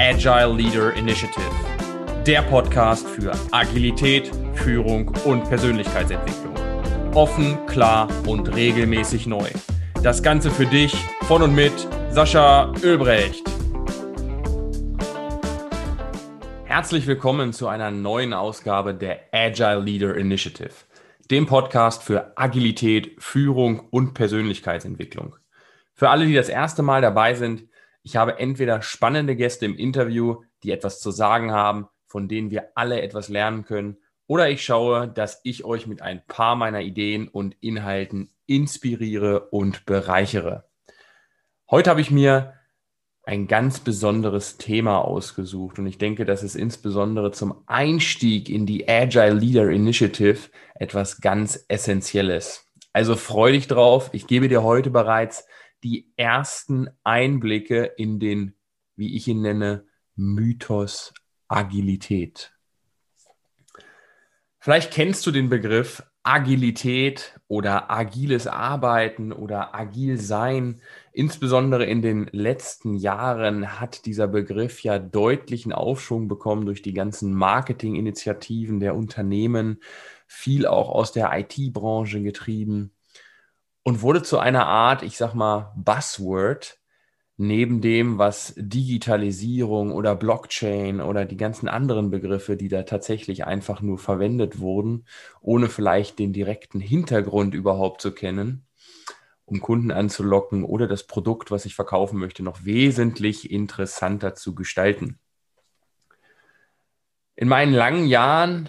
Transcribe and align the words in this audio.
Agile 0.00 0.54
Leader 0.54 0.94
Initiative, 0.94 1.50
der 2.24 2.42
Podcast 2.42 3.04
für 3.04 3.32
Agilität, 3.50 4.30
Führung 4.54 5.08
und 5.24 5.42
Persönlichkeitsentwicklung. 5.48 6.54
Offen, 7.16 7.66
klar 7.66 8.08
und 8.24 8.54
regelmäßig 8.54 9.26
neu. 9.26 9.48
Das 10.00 10.22
Ganze 10.22 10.52
für 10.52 10.66
dich 10.66 10.94
von 11.22 11.42
und 11.42 11.52
mit 11.52 11.72
Sascha 12.10 12.72
Ölbrecht. 12.84 13.42
Herzlich 16.62 17.08
willkommen 17.08 17.52
zu 17.52 17.66
einer 17.66 17.90
neuen 17.90 18.34
Ausgabe 18.34 18.94
der 18.94 19.22
Agile 19.32 19.80
Leader 19.80 20.14
Initiative, 20.14 20.70
dem 21.28 21.46
Podcast 21.46 22.04
für 22.04 22.34
Agilität, 22.36 23.16
Führung 23.18 23.80
und 23.90 24.14
Persönlichkeitsentwicklung. 24.14 25.34
Für 25.94 26.10
alle, 26.10 26.24
die 26.26 26.34
das 26.34 26.48
erste 26.48 26.84
Mal 26.84 27.02
dabei 27.02 27.34
sind, 27.34 27.67
ich 28.08 28.16
habe 28.16 28.38
entweder 28.38 28.80
spannende 28.80 29.36
Gäste 29.36 29.66
im 29.66 29.76
Interview, 29.76 30.42
die 30.62 30.70
etwas 30.70 30.98
zu 30.98 31.10
sagen 31.10 31.52
haben, 31.52 31.88
von 32.06 32.26
denen 32.26 32.50
wir 32.50 32.70
alle 32.74 33.02
etwas 33.02 33.28
lernen 33.28 33.66
können, 33.66 33.98
oder 34.26 34.48
ich 34.48 34.64
schaue, 34.64 35.08
dass 35.08 35.42
ich 35.44 35.62
euch 35.66 35.86
mit 35.86 36.00
ein 36.00 36.22
paar 36.26 36.56
meiner 36.56 36.80
Ideen 36.80 37.28
und 37.28 37.54
Inhalten 37.60 38.30
inspiriere 38.46 39.50
und 39.50 39.84
bereichere. 39.84 40.64
Heute 41.70 41.90
habe 41.90 42.00
ich 42.00 42.10
mir 42.10 42.54
ein 43.24 43.46
ganz 43.46 43.80
besonderes 43.80 44.56
Thema 44.56 45.04
ausgesucht 45.04 45.78
und 45.78 45.86
ich 45.86 45.98
denke, 45.98 46.24
dass 46.24 46.42
es 46.42 46.54
insbesondere 46.54 47.30
zum 47.30 47.62
Einstieg 47.66 48.48
in 48.48 48.64
die 48.64 48.88
Agile 48.88 49.34
Leader 49.34 49.68
Initiative 49.68 50.48
etwas 50.76 51.20
ganz 51.20 51.62
Essentielles. 51.68 52.64
Also 52.94 53.16
freu 53.16 53.52
dich 53.52 53.66
drauf. 53.66 54.08
Ich 54.12 54.26
gebe 54.26 54.48
dir 54.48 54.62
heute 54.62 54.88
bereits 54.88 55.44
die 55.84 56.12
ersten 56.16 56.88
Einblicke 57.04 57.84
in 57.84 58.18
den, 58.18 58.54
wie 58.96 59.16
ich 59.16 59.28
ihn 59.28 59.42
nenne, 59.42 59.86
Mythos 60.16 61.14
Agilität. 61.46 62.52
Vielleicht 64.58 64.92
kennst 64.92 65.26
du 65.26 65.30
den 65.30 65.48
Begriff 65.48 66.02
Agilität 66.24 67.40
oder 67.46 67.90
agiles 67.90 68.46
Arbeiten 68.46 69.32
oder 69.32 69.74
agil 69.74 70.18
sein. 70.20 70.82
Insbesondere 71.12 71.86
in 71.86 72.02
den 72.02 72.28
letzten 72.32 72.96
Jahren 72.96 73.80
hat 73.80 74.04
dieser 74.04 74.26
Begriff 74.26 74.82
ja 74.82 74.98
deutlichen 74.98 75.72
Aufschwung 75.72 76.28
bekommen 76.28 76.66
durch 76.66 76.82
die 76.82 76.92
ganzen 76.92 77.32
Marketinginitiativen 77.32 78.78
der 78.80 78.94
Unternehmen, 78.94 79.80
viel 80.26 80.66
auch 80.66 80.90
aus 80.90 81.12
der 81.12 81.30
IT-Branche 81.32 82.22
getrieben 82.22 82.92
und 83.82 84.02
wurde 84.02 84.22
zu 84.22 84.38
einer 84.38 84.66
Art, 84.66 85.02
ich 85.02 85.16
sag 85.16 85.34
mal, 85.34 85.72
Buzzword, 85.76 86.78
neben 87.38 87.80
dem, 87.80 88.18
was 88.18 88.52
Digitalisierung 88.56 89.92
oder 89.92 90.16
Blockchain 90.16 91.00
oder 91.00 91.24
die 91.24 91.36
ganzen 91.36 91.68
anderen 91.68 92.10
Begriffe, 92.10 92.56
die 92.56 92.68
da 92.68 92.82
tatsächlich 92.82 93.46
einfach 93.46 93.80
nur 93.80 93.98
verwendet 93.98 94.58
wurden, 94.58 95.06
ohne 95.40 95.68
vielleicht 95.68 96.18
den 96.18 96.32
direkten 96.32 96.80
Hintergrund 96.80 97.54
überhaupt 97.54 98.02
zu 98.02 98.12
kennen, 98.12 98.66
um 99.44 99.60
Kunden 99.60 99.92
anzulocken 99.92 100.64
oder 100.64 100.88
das 100.88 101.06
Produkt, 101.06 101.52
was 101.52 101.64
ich 101.64 101.76
verkaufen 101.76 102.18
möchte, 102.18 102.42
noch 102.42 102.64
wesentlich 102.64 103.50
interessanter 103.52 104.34
zu 104.34 104.56
gestalten. 104.56 105.20
In 107.36 107.46
meinen 107.46 107.72
langen 107.72 108.08
Jahren 108.08 108.68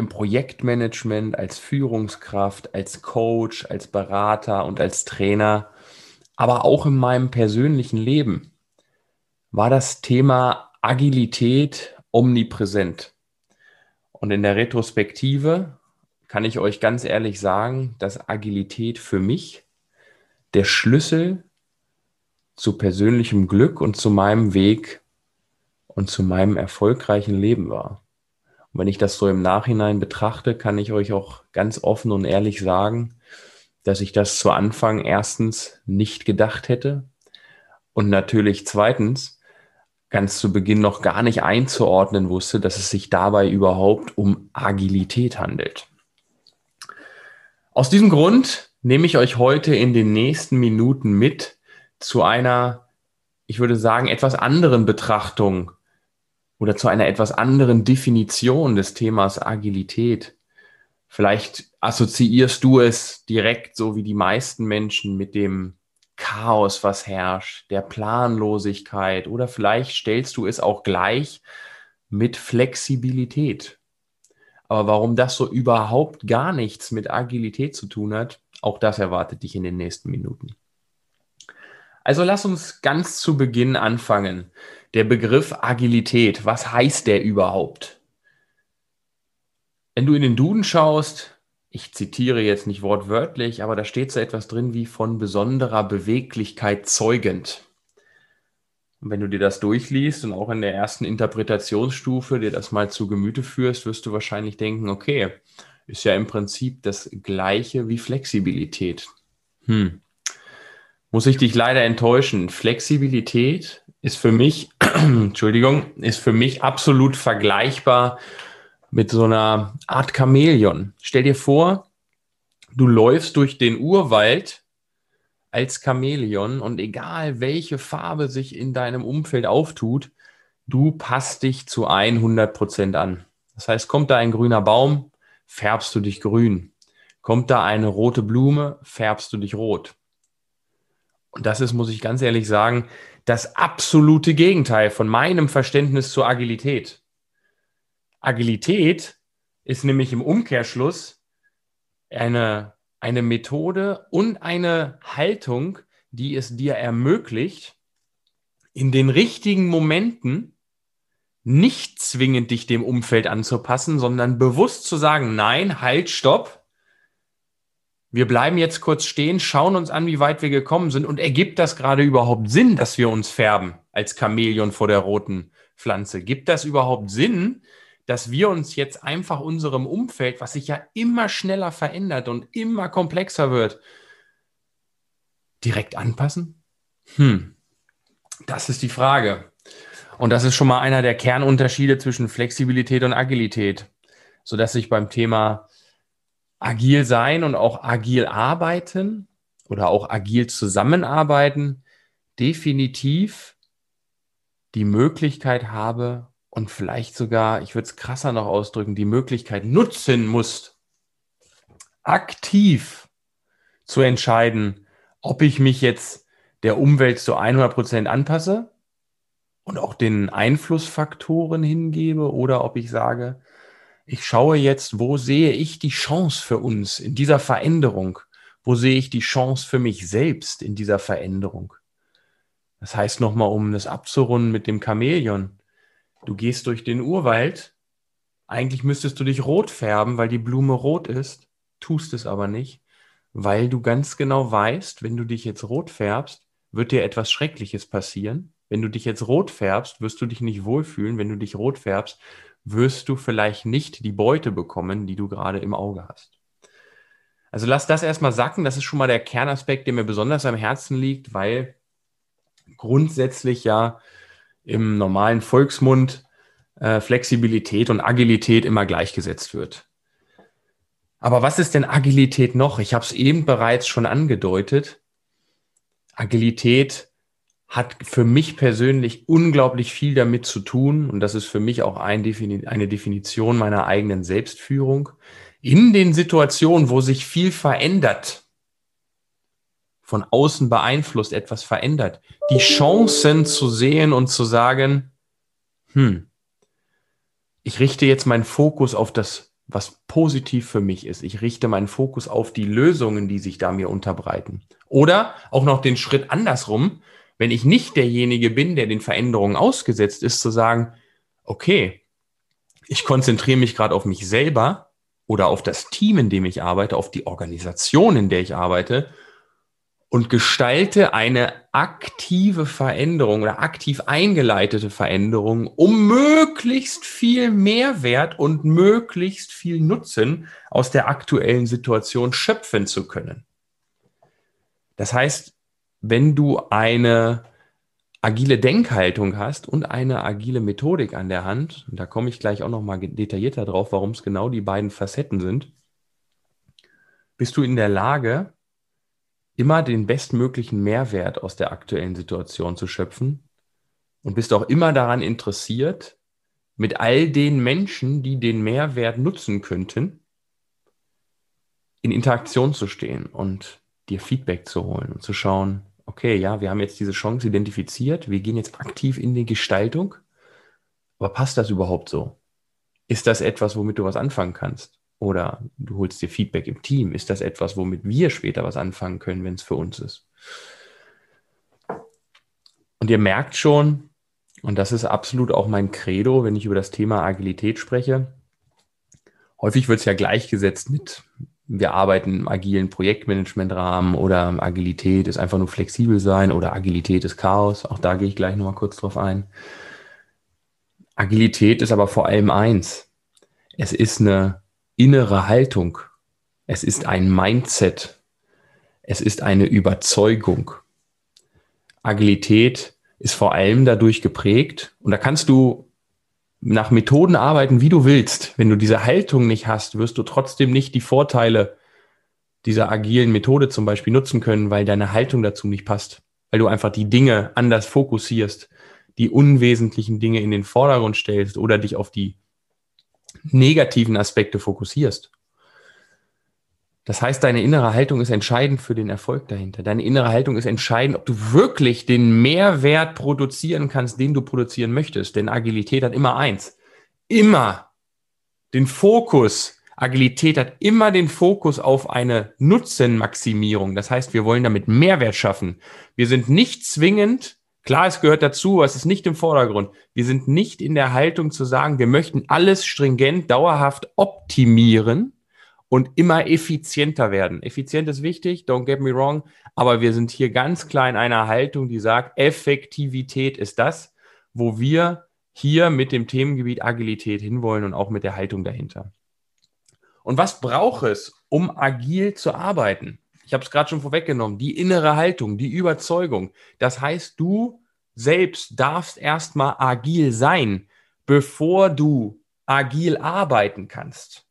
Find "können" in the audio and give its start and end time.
333.08-333.46, 379.18-379.44, 424.40-424.70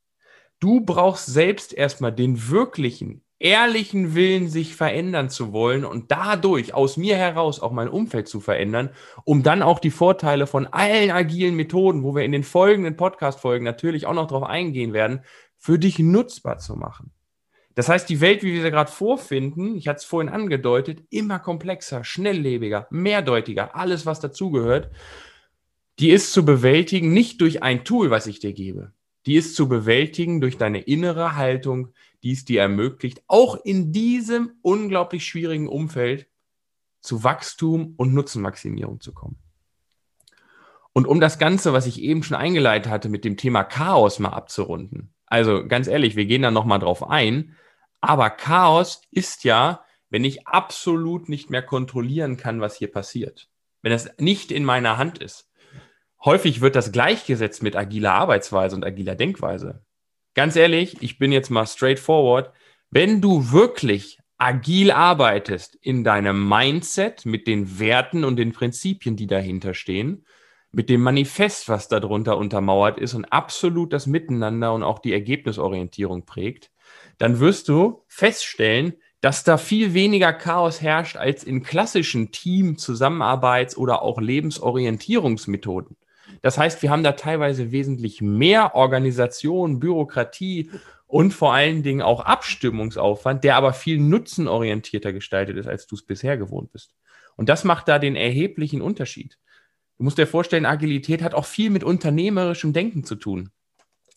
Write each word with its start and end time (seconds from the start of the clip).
Du 0.60 0.82
brauchst 0.82 1.26
selbst 1.28 1.74
erstmal 1.74 2.12
den 2.12 2.50
wirklichen, 2.50 3.24
ehrlichen 3.40 4.14
Willen, 4.14 4.50
sich 4.50 4.76
verändern 4.76 5.30
zu 5.30 5.54
wollen 5.54 5.86
und 5.86 6.12
dadurch 6.12 6.74
aus 6.74 6.98
mir 6.98 7.16
heraus 7.16 7.62
auch 7.62 7.72
mein 7.72 7.88
Umfeld 7.88 8.28
zu 8.28 8.42
verändern, 8.42 8.90
um 9.24 9.42
dann 9.42 9.62
auch 9.62 9.80
die 9.80 9.92
Vorteile 9.92 10.48
von 10.48 10.68
allen 10.68 11.12
agilen 11.12 11.56
Methoden, 11.56 12.04
wo 12.04 12.14
wir 12.14 12.24
in 12.24 12.34
den 12.34 12.44
folgenden 12.44 12.98
Podcast-Folgen 12.98 13.64
natürlich 13.64 14.06
auch 14.06 14.14
noch 14.14 14.28
drauf 14.28 14.44
eingehen 14.44 14.92
werden, 14.92 15.22
für 15.58 15.80
dich 15.80 16.00
nutzbar 16.00 16.58
zu 16.58 16.76
machen. 16.76 17.12
Das 17.76 17.88
heißt, 17.88 18.10
die 18.10 18.20
Welt, 18.20 18.44
wie 18.44 18.54
wir 18.54 18.62
sie 18.62 18.72
gerade 18.72 18.92
vorfinden, 18.92 19.78
ich 19.78 19.88
hatte 19.88 20.00
es 20.00 20.04
vorhin 20.04 20.28
angedeutet, 20.28 21.04
immer 21.10 21.40
komplexer, 21.40 22.04
schnelllebiger, 22.04 22.88
mehrdeutiger, 22.90 23.74
alles, 23.78 24.06
was 24.06 24.20
dazugehört, 24.20 24.90
die 26.00 26.10
ist 26.10 26.34
zu 26.34 26.44
bewältigen 26.44 27.14
nicht 27.14 27.40
durch 27.40 27.64
ein 27.64 27.86
Tool, 27.86 28.10
was 28.10 28.28
ich 28.28 28.40
dir 28.40 28.52
gebe. 28.52 28.92
Die 29.26 29.36
ist 29.36 29.56
zu 29.56 29.68
bewältigen 29.68 30.42
durch 30.42 30.58
deine 30.58 30.80
innere 30.82 31.36
Haltung, 31.36 31.94
die 32.24 32.32
es 32.32 32.46
dir 32.46 32.62
ermöglicht, 32.62 33.22
auch 33.28 33.56
in 33.64 33.92
diesem 33.92 34.52
unglaublich 34.62 35.26
schwierigen 35.26 35.68
Umfeld 35.68 36.28
zu 37.02 37.24
Wachstum 37.24 37.94
und 37.98 38.14
Nutzenmaximierung 38.14 39.00
zu 39.00 39.14
kommen. 39.14 39.38
Und 40.94 41.08
um 41.08 41.20
das 41.20 41.40
Ganze, 41.40 41.72
was 41.72 41.86
ich 41.86 42.02
eben 42.02 42.24
schon 42.24 42.38
eingeleitet 42.38 42.92
hatte, 42.92 43.10
mit 43.10 43.24
dem 43.24 43.38
Thema 43.38 43.64
Chaos 43.64 44.20
mal 44.20 44.30
abzurunden. 44.30 45.14
Also 45.28 45.68
ganz 45.68 45.88
ehrlich, 45.88 46.16
wir 46.16 46.26
gehen 46.26 46.42
da 46.42 46.52
nochmal 46.52 46.80
drauf 46.80 47.08
ein. 47.08 47.56
Aber 48.02 48.30
Chaos 48.30 49.02
ist 49.12 49.44
ja, 49.44 49.86
wenn 50.10 50.24
ich 50.24 50.48
absolut 50.48 51.30
nicht 51.30 51.50
mehr 51.50 51.62
kontrollieren 51.62 52.38
kann, 52.38 52.62
was 52.62 52.76
hier 52.76 52.92
passiert. 52.92 53.50
Wenn 53.82 53.92
es 53.92 54.10
nicht 54.18 54.52
in 54.52 54.66
meiner 54.66 54.98
Hand 54.98 55.20
ist. 55.20 55.49
Häufig 56.24 56.62
wird 56.62 56.76
das 56.76 56.92
gleichgesetzt 56.92 57.64
mit 57.64 57.76
agiler 57.76 58.14
Arbeitsweise 58.14 58.76
und 58.76 58.86
agiler 58.86 59.16
Denkweise 59.16 59.84
ganz 60.40 60.56
ehrlich, 60.56 60.96
ich 61.02 61.18
bin 61.18 61.34
jetzt 61.34 61.50
mal 61.50 61.68
straightforward. 61.68 62.54
Wenn 62.92 63.20
du 63.20 63.52
wirklich 63.52 64.20
agil 64.38 64.90
arbeitest 64.90 65.76
in 65.76 66.06
deinem 66.06 66.48
Mindset 66.48 67.26
mit 67.26 67.46
den 67.46 67.78
Werten 67.78 68.24
und 68.24 68.38
den 68.38 68.54
Prinzipien, 68.54 69.18
die 69.18 69.28
dahinter 69.28 69.74
stehen, 69.74 70.26
mit 70.72 70.90
dem 70.90 71.02
Manifest, 71.02 71.68
was 71.68 71.90
darunter 71.90 72.38
untermauert 72.38 73.00
ist 73.00 73.16
und 73.16 73.26
absolut 73.26 73.92
das 73.92 74.08
Miteinander 74.08 74.74
und 74.74 74.84
auch 74.84 75.00
die 75.00 75.12
Ergebnisorientierung 75.12 76.26
prägt, 76.26 76.72
dann 77.18 77.42
wirst 77.42 77.68
du 77.68 78.06
feststellen, 78.08 78.94
dass 79.20 79.44
da 79.44 79.58
viel 79.58 79.94
weniger 79.94 80.32
Chaos 80.32 80.82
herrscht 80.82 81.18
als 81.18 81.44
in 81.44 81.64
klassischen 81.64 82.32
Team-, 82.32 82.78
Zusammenarbeits- 82.78 83.76
oder 83.76 84.04
auch 84.04 84.22
Lebensorientierungsmethoden. 84.22 85.98
Das 86.42 86.58
heißt, 86.58 86.82
wir 86.82 86.90
haben 86.90 87.04
da 87.04 87.14
teilweise 87.14 87.72
wesentlich 87.72 88.22
mehr 88.22 88.76
Organisation, 88.76 89.80
Bürokratie 89.80 90.70
und 91.08 91.34
vor 91.34 91.54
allen 91.54 91.84
Dingen 91.84 92.02
auch 92.02 92.22
Abstimmungsaufwand, 92.22 93.44
der 93.44 93.56
aber 93.56 93.74
viel 93.74 94.00
nutzenorientierter 94.00 95.12
gestaltet 95.12 95.58
ist, 95.58 95.68
als 95.68 95.88
du 95.88 95.96
es 95.96 96.06
bisher 96.06 96.38
gewohnt 96.38 96.72
bist. 96.72 96.94
Und 97.36 97.50
das 97.50 97.64
macht 97.64 97.88
da 97.88 98.00
den 98.00 98.16
erheblichen 98.16 98.82
Unterschied. 98.82 99.38
Du 99.98 100.04
musst 100.04 100.18
dir 100.18 100.28
vorstellen, 100.28 100.66
Agilität 100.66 101.22
hat 101.22 101.34
auch 101.34 101.46
viel 101.46 101.70
mit 101.70 101.84
unternehmerischem 101.84 102.74
Denken 102.74 103.04
zu 103.04 103.16
tun. 103.16 103.50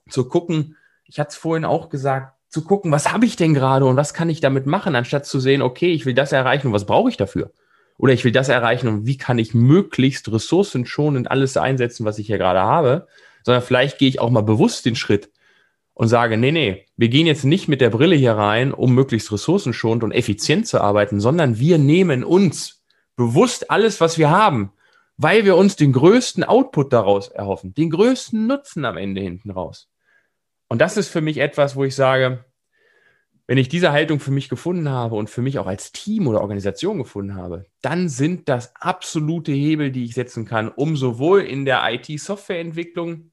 Zu 0.09 0.29
gucken, 0.29 0.77
ich 1.07 1.19
hatte 1.19 1.31
es 1.31 1.37
vorhin 1.37 1.65
auch 1.65 1.89
gesagt, 1.89 2.37
zu 2.49 2.63
gucken, 2.63 2.93
was 2.93 3.13
habe 3.13 3.25
ich 3.25 3.37
denn 3.37 3.55
gerade 3.55 3.87
und 3.87 3.97
was 3.97 4.13
kann 4.13 4.29
ich 4.29 4.41
damit 4.41 4.67
machen, 4.67 4.95
anstatt 4.95 5.25
zu 5.25 5.41
sehen, 5.41 5.63
okay, 5.63 5.93
ich 5.93 6.05
will 6.05 6.15
das 6.15 6.33
erreichen 6.33 6.67
und 6.67 6.73
was 6.75 6.85
brauche 6.85 7.09
ich 7.09 7.17
dafür? 7.17 7.53
Oder 7.99 8.13
ich 8.13 8.25
will 8.25 8.33
das 8.33 8.49
erreichen 8.49 8.89
und 8.89 9.07
wie 9.07 9.17
kann 9.17 9.39
ich 9.39 9.55
möglichst 9.55 10.31
ressourcenschonend 10.33 11.31
alles 11.31 11.57
einsetzen, 11.57 12.05
was 12.05 12.19
ich 12.19 12.27
hier 12.27 12.39
gerade 12.39 12.61
habe, 12.61 13.07
sondern 13.45 13.63
vielleicht 13.63 13.99
gehe 13.99 14.09
ich 14.09 14.21
auch 14.21 14.31
mal 14.31 14.43
bewusst 14.43 14.85
den 14.87 14.97
Schritt 14.97 15.31
und 15.95 16.09
sage, 16.09 16.37
nee, 16.37 16.53
nee, 16.53 16.87
wir 16.97 17.09
gehen 17.09 17.27
jetzt 17.27 17.45
nicht 17.45 17.69
mit 17.69 17.81
der 17.81 17.91
Brille 17.91 18.17
hier 18.17 18.33
rein, 18.33 18.73
um 18.73 18.95
möglichst 18.95 19.31
ressourcenschonend 19.33 20.05
und 20.05 20.13
effizient 20.13 20.67
zu 20.67 20.81
arbeiten, 20.81 21.21
sondern 21.21 21.59
wir 21.59 21.79
nehmen 21.79 22.25
uns 22.25 22.83
bewusst 23.17 23.71
alles, 23.71 24.01
was 24.01 24.19
wir 24.19 24.31
haben, 24.31 24.73
weil 25.17 25.45
wir 25.45 25.57
uns 25.57 25.77
den 25.77 25.93
größten 25.93 26.45
Output 26.45 26.93
daraus 26.93 27.29
erhoffen, 27.29 27.75
den 27.75 27.91
größten 27.91 28.47
Nutzen 28.47 28.85
am 28.85 28.97
Ende 28.97 29.21
hinten 29.21 29.51
raus. 29.51 29.89
Und 30.69 30.81
das 30.81 30.97
ist 30.97 31.09
für 31.09 31.21
mich 31.21 31.39
etwas, 31.39 31.77
wo 31.77 31.85
ich 31.85 31.95
sage, 31.95 32.45
wenn 33.53 33.59
ich 33.59 33.69
diese 33.69 33.93
Haltung 33.93 34.19
für 34.19 34.31
mich 34.31 34.49
gefunden 34.49 34.89
habe 34.89 35.15
und 35.15 35.29
für 35.29 35.43
mich 35.43 35.59
auch 35.59 35.67
als 35.67 35.93
Team 35.93 36.27
oder 36.27 36.41
Organisation 36.41 36.97
gefunden 36.97 37.35
habe, 37.35 37.67
dann 37.83 38.09
sind 38.09 38.49
das 38.49 38.75
absolute 38.77 39.53
Hebel, 39.53 39.91
die 39.91 40.05
ich 40.05 40.15
setzen 40.15 40.47
kann, 40.47 40.71
um 40.71 40.97
sowohl 40.97 41.43
in 41.43 41.67
der 41.67 41.83
IT-Softwareentwicklung 41.93 43.31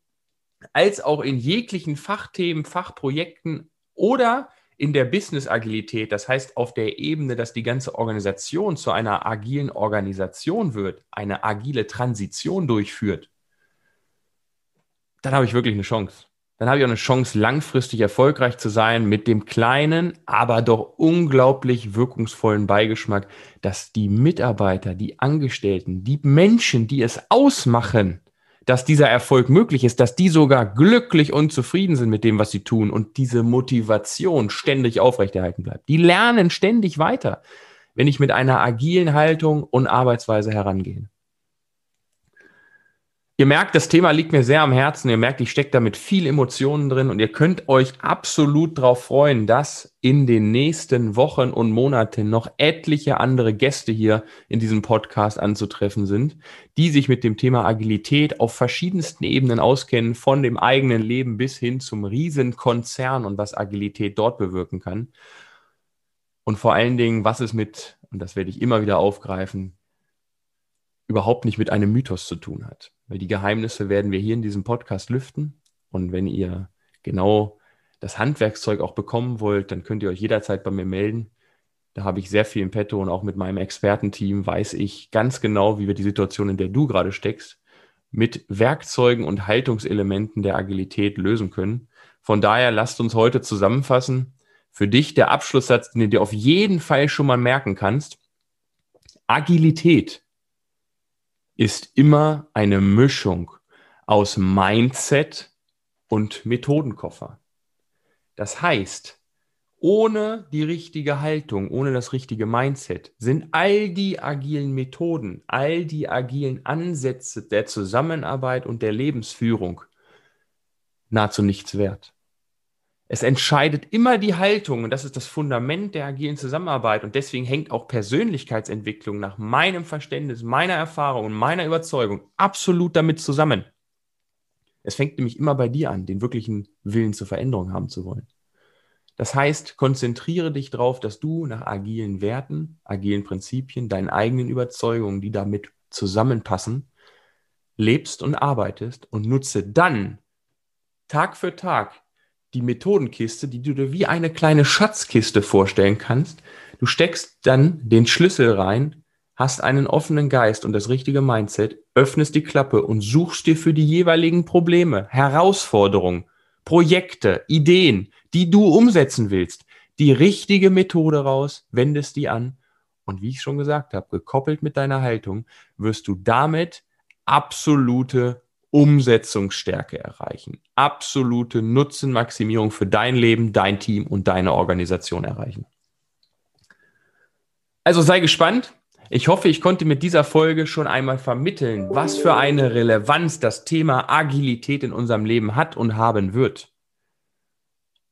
als 0.73 0.99
auch 0.99 1.21
in 1.21 1.37
jeglichen 1.37 1.95
Fachthemen, 1.95 2.65
Fachprojekten 2.65 3.71
oder 3.93 4.49
in 4.75 4.91
der 4.91 5.05
Business-Agilität, 5.05 6.11
das 6.11 6.27
heißt 6.27 6.57
auf 6.57 6.73
der 6.73 6.99
Ebene, 6.99 7.37
dass 7.37 7.53
die 7.53 7.63
ganze 7.63 7.95
Organisation 7.95 8.75
zu 8.75 8.91
einer 8.91 9.25
agilen 9.25 9.69
Organisation 9.69 10.73
wird, 10.73 11.01
eine 11.11 11.45
agile 11.45 11.87
Transition 11.87 12.67
durchführt, 12.67 13.31
dann 15.21 15.33
habe 15.33 15.45
ich 15.45 15.53
wirklich 15.53 15.75
eine 15.75 15.83
Chance 15.83 16.28
dann 16.59 16.67
habe 16.67 16.77
ich 16.77 16.83
auch 16.83 16.89
eine 16.89 16.95
Chance, 16.95 17.39
langfristig 17.39 18.01
erfolgreich 18.01 18.57
zu 18.57 18.67
sein 18.67 19.05
mit 19.05 19.27
dem 19.27 19.45
kleinen, 19.45 20.13
aber 20.25 20.61
doch 20.61 20.93
unglaublich 20.97 21.95
wirkungsvollen 21.95 22.67
Beigeschmack, 22.67 23.29
dass 23.61 23.93
die 23.93 24.09
Mitarbeiter, 24.09 24.93
die 24.93 25.19
Angestellten, 25.19 26.03
die 26.03 26.19
Menschen, 26.21 26.87
die 26.87 27.01
es 27.01 27.21
ausmachen, 27.29 28.19
dass 28.65 28.83
dieser 28.83 29.09
Erfolg 29.09 29.49
möglich 29.49 29.85
ist, 29.85 30.01
dass 30.01 30.17
die 30.17 30.27
sogar 30.27 30.65
glücklich 30.65 31.31
und 31.31 31.53
zufrieden 31.53 31.95
sind 31.95 32.09
mit 32.09 32.25
dem, 32.25 32.37
was 32.37 32.51
sie 32.51 32.65
tun 32.65 32.91
und 32.91 33.15
diese 33.15 33.41
Motivation 33.41 34.49
ständig 34.49 34.99
aufrechterhalten 34.99 35.63
bleibt. 35.63 35.87
Die 35.87 35.97
lernen 35.97 36.49
ständig 36.49 36.99
weiter, 36.99 37.41
wenn 37.95 38.07
ich 38.07 38.19
mit 38.19 38.31
einer 38.31 38.59
agilen 38.59 39.13
Haltung 39.13 39.63
und 39.63 39.87
Arbeitsweise 39.87 40.51
herangehe. 40.51 41.09
Ihr 43.39 43.45
merkt, 43.45 43.73
das 43.73 43.87
Thema 43.87 44.11
liegt 44.11 44.33
mir 44.33 44.43
sehr 44.43 44.61
am 44.61 44.73
Herzen. 44.73 45.07
Ihr 45.07 45.15
merkt, 45.15 45.39
ich 45.39 45.49
stecke 45.49 45.69
da 45.71 45.79
mit 45.79 45.95
viel 45.95 46.27
Emotionen 46.27 46.89
drin 46.89 47.09
und 47.09 47.19
ihr 47.19 47.31
könnt 47.31 47.69
euch 47.69 47.93
absolut 48.01 48.77
darauf 48.77 49.05
freuen, 49.05 49.47
dass 49.47 49.95
in 50.01 50.27
den 50.27 50.51
nächsten 50.51 51.15
Wochen 51.15 51.51
und 51.51 51.71
Monaten 51.71 52.29
noch 52.29 52.51
etliche 52.57 53.21
andere 53.21 53.53
Gäste 53.53 53.93
hier 53.93 54.25
in 54.49 54.59
diesem 54.59 54.81
Podcast 54.81 55.39
anzutreffen 55.39 56.05
sind, 56.05 56.35
die 56.77 56.89
sich 56.89 57.07
mit 57.07 57.23
dem 57.23 57.37
Thema 57.37 57.63
Agilität 57.63 58.41
auf 58.41 58.53
verschiedensten 58.53 59.23
Ebenen 59.23 59.61
auskennen, 59.61 60.15
von 60.15 60.43
dem 60.43 60.57
eigenen 60.57 61.01
Leben 61.01 61.37
bis 61.37 61.55
hin 61.55 61.79
zum 61.79 62.03
Riesenkonzern 62.03 63.23
und 63.23 63.37
was 63.37 63.55
Agilität 63.55 64.19
dort 64.19 64.37
bewirken 64.37 64.81
kann. 64.81 65.13
Und 66.43 66.57
vor 66.57 66.73
allen 66.73 66.97
Dingen, 66.97 67.23
was 67.23 67.39
es 67.39 67.53
mit, 67.53 67.99
und 68.11 68.19
das 68.19 68.35
werde 68.35 68.49
ich 68.49 68.61
immer 68.61 68.81
wieder 68.81 68.97
aufgreifen, 68.97 69.77
überhaupt 71.07 71.45
nicht 71.45 71.57
mit 71.57 71.69
einem 71.69 71.93
Mythos 71.93 72.27
zu 72.27 72.35
tun 72.35 72.67
hat. 72.67 72.91
Weil 73.09 73.17
die 73.17 73.27
Geheimnisse 73.27 73.89
werden 73.89 74.11
wir 74.11 74.19
hier 74.19 74.35
in 74.35 74.41
diesem 74.41 74.63
Podcast 74.63 75.09
lüften. 75.09 75.59
Und 75.91 76.11
wenn 76.11 76.27
ihr 76.27 76.69
genau 77.03 77.59
das 77.99 78.17
Handwerkszeug 78.17 78.79
auch 78.79 78.93
bekommen 78.93 79.39
wollt, 79.41 79.71
dann 79.71 79.83
könnt 79.83 80.03
ihr 80.03 80.09
euch 80.09 80.21
jederzeit 80.21 80.63
bei 80.63 80.71
mir 80.71 80.85
melden. 80.85 81.31
Da 81.95 82.03
habe 82.03 82.19
ich 82.19 82.29
sehr 82.29 82.45
viel 82.45 82.61
im 82.61 82.71
Petto 82.71 83.01
und 83.01 83.09
auch 83.09 83.23
mit 83.23 83.35
meinem 83.35 83.57
Expertenteam 83.57 84.45
weiß 84.45 84.73
ich 84.75 85.11
ganz 85.11 85.41
genau, 85.41 85.79
wie 85.79 85.87
wir 85.87 85.95
die 85.95 86.03
Situation, 86.03 86.49
in 86.49 86.57
der 86.57 86.69
du 86.69 86.87
gerade 86.87 87.11
steckst, 87.11 87.59
mit 88.11 88.45
Werkzeugen 88.47 89.25
und 89.25 89.47
Haltungselementen 89.47 90.43
der 90.43 90.55
Agilität 90.55 91.17
lösen 91.17 91.49
können. 91.49 91.87
Von 92.21 92.41
daher 92.41 92.71
lasst 92.71 92.99
uns 92.99 93.15
heute 93.15 93.41
zusammenfassen. 93.41 94.33
Für 94.71 94.87
dich 94.87 95.15
der 95.15 95.31
Abschlusssatz, 95.31 95.91
den 95.91 96.01
du 96.01 96.09
dir 96.09 96.21
auf 96.21 96.31
jeden 96.31 96.79
Fall 96.79 97.09
schon 97.09 97.25
mal 97.25 97.37
merken 97.37 97.75
kannst. 97.75 98.19
Agilität 99.27 100.23
ist 101.59 101.91
immer 101.95 102.47
eine 102.53 102.79
Mischung 102.79 103.51
aus 104.05 104.37
Mindset 104.37 105.51
und 106.07 106.45
Methodenkoffer. 106.45 107.37
Das 108.37 108.61
heißt, 108.61 109.19
ohne 109.75 110.47
die 110.53 110.63
richtige 110.63 111.19
Haltung, 111.19 111.69
ohne 111.69 111.91
das 111.91 112.13
richtige 112.13 112.45
Mindset 112.45 113.13
sind 113.17 113.49
all 113.51 113.89
die 113.89 114.21
agilen 114.21 114.71
Methoden, 114.71 115.43
all 115.47 115.83
die 115.83 116.07
agilen 116.07 116.65
Ansätze 116.65 117.45
der 117.49 117.65
Zusammenarbeit 117.65 118.65
und 118.65 118.81
der 118.81 118.93
Lebensführung 118.93 119.81
nahezu 121.09 121.41
nichts 121.41 121.77
wert. 121.77 122.13
Es 123.11 123.23
entscheidet 123.23 123.87
immer 123.89 124.19
die 124.19 124.35
Haltung 124.35 124.83
und 124.83 124.91
das 124.91 125.03
ist 125.03 125.15
das 125.15 125.25
Fundament 125.25 125.95
der 125.95 126.05
agilen 126.05 126.37
Zusammenarbeit 126.37 127.03
und 127.03 127.15
deswegen 127.15 127.43
hängt 127.43 127.71
auch 127.71 127.87
Persönlichkeitsentwicklung 127.87 129.19
nach 129.19 129.39
meinem 129.39 129.83
Verständnis, 129.83 130.43
meiner 130.43 130.75
Erfahrung 130.75 131.25
und 131.25 131.33
meiner 131.33 131.65
Überzeugung 131.65 132.21
absolut 132.37 132.95
damit 132.95 133.19
zusammen. 133.19 133.65
Es 134.83 134.93
fängt 134.93 135.17
nämlich 135.17 135.39
immer 135.39 135.55
bei 135.55 135.69
dir 135.69 135.89
an, 135.89 136.05
den 136.05 136.21
wirklichen 136.21 136.67
Willen 136.83 137.13
zur 137.13 137.25
Veränderung 137.25 137.73
haben 137.73 137.89
zu 137.89 138.05
wollen. 138.05 138.27
Das 139.15 139.33
heißt, 139.33 139.75
konzentriere 139.75 140.51
dich 140.51 140.69
darauf, 140.69 140.99
dass 140.99 141.19
du 141.19 141.47
nach 141.47 141.65
agilen 141.65 142.21
Werten, 142.21 142.79
agilen 142.83 143.23
Prinzipien, 143.23 143.89
deinen 143.89 144.09
eigenen 144.09 144.49
Überzeugungen, 144.49 145.19
die 145.19 145.31
damit 145.31 145.71
zusammenpassen, 145.89 146.91
lebst 147.75 148.21
und 148.21 148.35
arbeitest 148.35 149.11
und 149.11 149.25
nutze 149.25 149.63
dann 149.63 150.19
Tag 151.07 151.35
für 151.35 151.55
Tag 151.55 152.03
die 152.53 152.61
Methodenkiste, 152.61 153.47
die 153.47 153.61
du 153.61 153.73
dir 153.73 153.91
wie 153.93 154.05
eine 154.05 154.29
kleine 154.29 154.65
Schatzkiste 154.65 155.41
vorstellen 155.41 155.97
kannst. 155.97 156.41
Du 156.79 156.85
steckst 156.85 157.39
dann 157.43 157.79
den 157.83 158.07
Schlüssel 158.07 158.53
rein, 158.53 159.03
hast 159.35 159.63
einen 159.63 159.87
offenen 159.87 160.29
Geist 160.29 160.65
und 160.65 160.73
das 160.73 160.89
richtige 160.89 161.21
Mindset, 161.21 161.79
öffnest 161.95 162.35
die 162.35 162.43
Klappe 162.43 162.85
und 162.85 163.01
suchst 163.01 163.45
dir 163.47 163.55
für 163.55 163.73
die 163.73 163.85
jeweiligen 163.85 164.45
Probleme, 164.45 165.07
Herausforderungen, 165.09 166.25
Projekte, 166.65 167.43
Ideen, 167.47 168.11
die 168.33 168.49
du 168.49 168.67
umsetzen 168.67 169.29
willst, 169.29 169.65
die 169.97 170.11
richtige 170.11 170.69
Methode 170.69 171.19
raus, 171.19 171.67
wendest 171.71 172.15
die 172.15 172.29
an 172.29 172.57
und 173.05 173.21
wie 173.21 173.29
ich 173.29 173.41
schon 173.41 173.57
gesagt 173.57 173.93
habe, 173.93 174.07
gekoppelt 174.09 174.63
mit 174.63 174.77
deiner 174.77 175.01
Haltung, 175.01 175.45
wirst 175.77 176.07
du 176.07 176.15
damit 176.15 176.83
absolute 177.25 178.41
Umsetzungsstärke 178.71 180.03
erreichen, 180.03 180.61
absolute 180.75 181.61
Nutzenmaximierung 181.61 182.71
für 182.71 182.85
dein 182.85 183.15
Leben, 183.15 183.51
dein 183.51 183.79
Team 183.79 184.05
und 184.05 184.27
deine 184.27 184.53
Organisation 184.53 185.23
erreichen. 185.23 185.65
Also 187.83 188.01
sei 188.01 188.19
gespannt. 188.19 188.73
Ich 189.11 189.27
hoffe, 189.27 189.47
ich 189.47 189.61
konnte 189.61 189.85
mit 189.85 190.03
dieser 190.03 190.23
Folge 190.23 190.67
schon 190.67 190.85
einmal 190.85 191.17
vermitteln, 191.17 191.89
was 191.89 192.17
für 192.17 192.35
eine 192.35 192.75
Relevanz 192.75 193.39
das 193.39 193.65
Thema 193.65 194.07
Agilität 194.07 194.83
in 194.83 194.93
unserem 194.93 195.25
Leben 195.25 195.55
hat 195.55 195.75
und 195.75 195.95
haben 195.95 196.35
wird. 196.35 196.71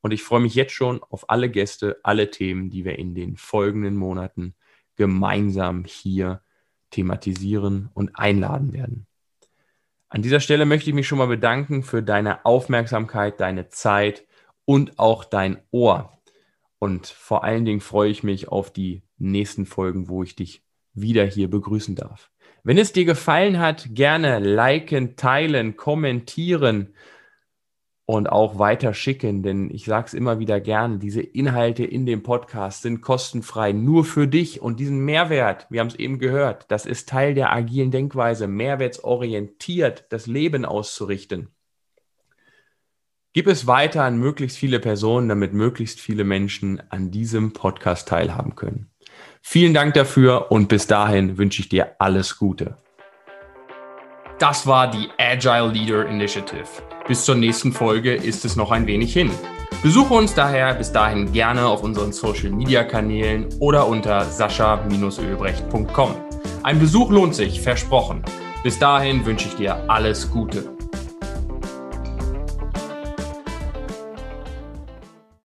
Und 0.02 0.12
ich 0.12 0.24
freue 0.24 0.40
mich 0.40 0.56
jetzt 0.56 0.74
schon 0.74 1.04
auf 1.04 1.30
alle 1.30 1.50
Gäste, 1.50 2.00
alle 2.02 2.32
Themen, 2.32 2.70
die 2.72 2.86
wir 2.86 2.98
in 2.98 3.14
den 3.14 3.38
folgenden 3.38 3.96
Monaten 3.96 4.56
gemeinsam 4.96 5.86
hier 5.86 6.42
thematisieren 6.90 7.90
und 7.94 8.18
einladen 8.18 8.74
werden. 8.74 9.07
An 10.10 10.22
dieser 10.22 10.40
Stelle 10.40 10.66
möchte 10.66 10.90
ich 10.90 10.96
mich 10.96 11.08
schon 11.08 11.18
mal 11.18 11.28
bedanken 11.28 11.84
für 11.84 12.02
deine 12.02 12.46
Aufmerksamkeit, 12.46 13.42
deine 13.42 13.68
Zeit 13.68 14.26
und 14.64 15.00
auch 15.00 15.26
dein 15.26 15.58
Ohr. 15.72 16.18
Und 16.80 17.08
vor 17.08 17.44
allen 17.44 17.66
Dingen 17.66 17.82
freue 17.82 18.10
ich 18.10 18.24
mich 18.24 18.48
auf 18.48 18.72
die 18.72 19.04
nächsten 19.18 19.66
Folgen, 19.66 20.08
wo 20.08 20.24
ich 20.24 20.36
dich 20.36 20.64
wieder 20.94 21.26
hier 21.26 21.50
begrüßen 21.50 21.96
darf. 21.96 22.32
Wenn 22.64 22.78
es 22.78 22.94
dir 22.94 23.06
gefallen 23.06 23.60
hat, 23.60 23.88
gerne 23.92 24.40
liken, 24.40 25.16
teilen, 25.16 25.76
kommentieren 25.76 26.94
und 28.08 28.30
auch 28.30 28.58
weiter 28.58 28.94
schicken, 28.94 29.44
denn 29.44 29.70
ich 29.70 29.84
sage 29.84 30.08
es 30.08 30.14
immer 30.14 30.40
wieder 30.40 30.62
gern, 30.62 30.98
diese 30.98 31.22
Inhalte 31.22 31.84
in 31.84 32.06
dem 32.06 32.24
Podcast 32.24 32.84
sind 32.84 33.02
kostenfrei 33.02 33.74
nur 33.74 34.06
für 34.06 34.30
dich 34.30 34.62
und 34.62 34.80
diesen 34.80 35.00
Mehrwert, 35.00 35.68
wir 35.70 35.82
haben 35.82 35.90
es 35.90 35.96
eben 35.96 36.18
gehört, 36.18 36.66
das 36.70 36.86
ist 36.86 37.10
Teil 37.10 37.34
der 37.34 37.52
agilen 37.52 37.92
Denkweise, 37.92 38.48
mehrwertsorientiert 38.48 40.06
das 40.10 40.26
Leben 40.26 40.64
auszurichten. 40.64 41.50
Gib 43.34 43.48
es 43.48 43.68
weiter 43.68 44.06
an 44.06 44.18
möglichst 44.18 44.58
viele 44.58 44.80
Personen, 44.80 45.28
damit 45.28 45.52
möglichst 45.52 46.00
viele 46.00 46.24
Menschen 46.24 46.82
an 46.90 47.12
diesem 47.12 47.52
Podcast 47.52 48.08
teilhaben 48.08 48.56
können. 48.56 48.90
Vielen 49.42 49.74
Dank 49.74 49.96
dafür 49.96 50.50
und 50.50 50.70
bis 50.70 50.88
dahin 50.88 51.38
wünsche 51.38 51.62
ich 51.62 51.68
dir 51.68 51.98
alles 52.00 52.38
Gute. 52.38 52.78
Das 54.40 54.66
war 54.66 54.90
die 54.90 55.10
Agile 55.18 55.74
Leader 55.74 56.08
Initiative. 56.08 56.87
Bis 57.08 57.24
zur 57.24 57.36
nächsten 57.36 57.72
Folge 57.72 58.14
ist 58.14 58.44
es 58.44 58.58
noch 58.58 58.70
ein 58.72 58.86
wenig 58.86 59.14
hin. 59.14 59.32
Besuche 59.82 60.14
uns 60.14 60.34
daher 60.34 60.74
bis 60.74 60.92
dahin 60.92 61.32
gerne 61.32 61.66
auf 61.66 61.82
unseren 61.82 62.12
Social 62.12 62.50
Media 62.50 62.84
Kanälen 62.84 63.48
oder 63.60 63.88
unter 63.88 64.26
sascha-ölbrecht.com. 64.26 66.16
Ein 66.64 66.80
Besuch 66.80 67.10
lohnt 67.10 67.34
sich, 67.34 67.62
versprochen. 67.62 68.24
Bis 68.64 68.78
dahin 68.78 69.26
wünsche 69.26 69.48
ich 69.48 69.56
dir 69.56 69.90
alles 69.90 70.30
Gute. 70.30 70.77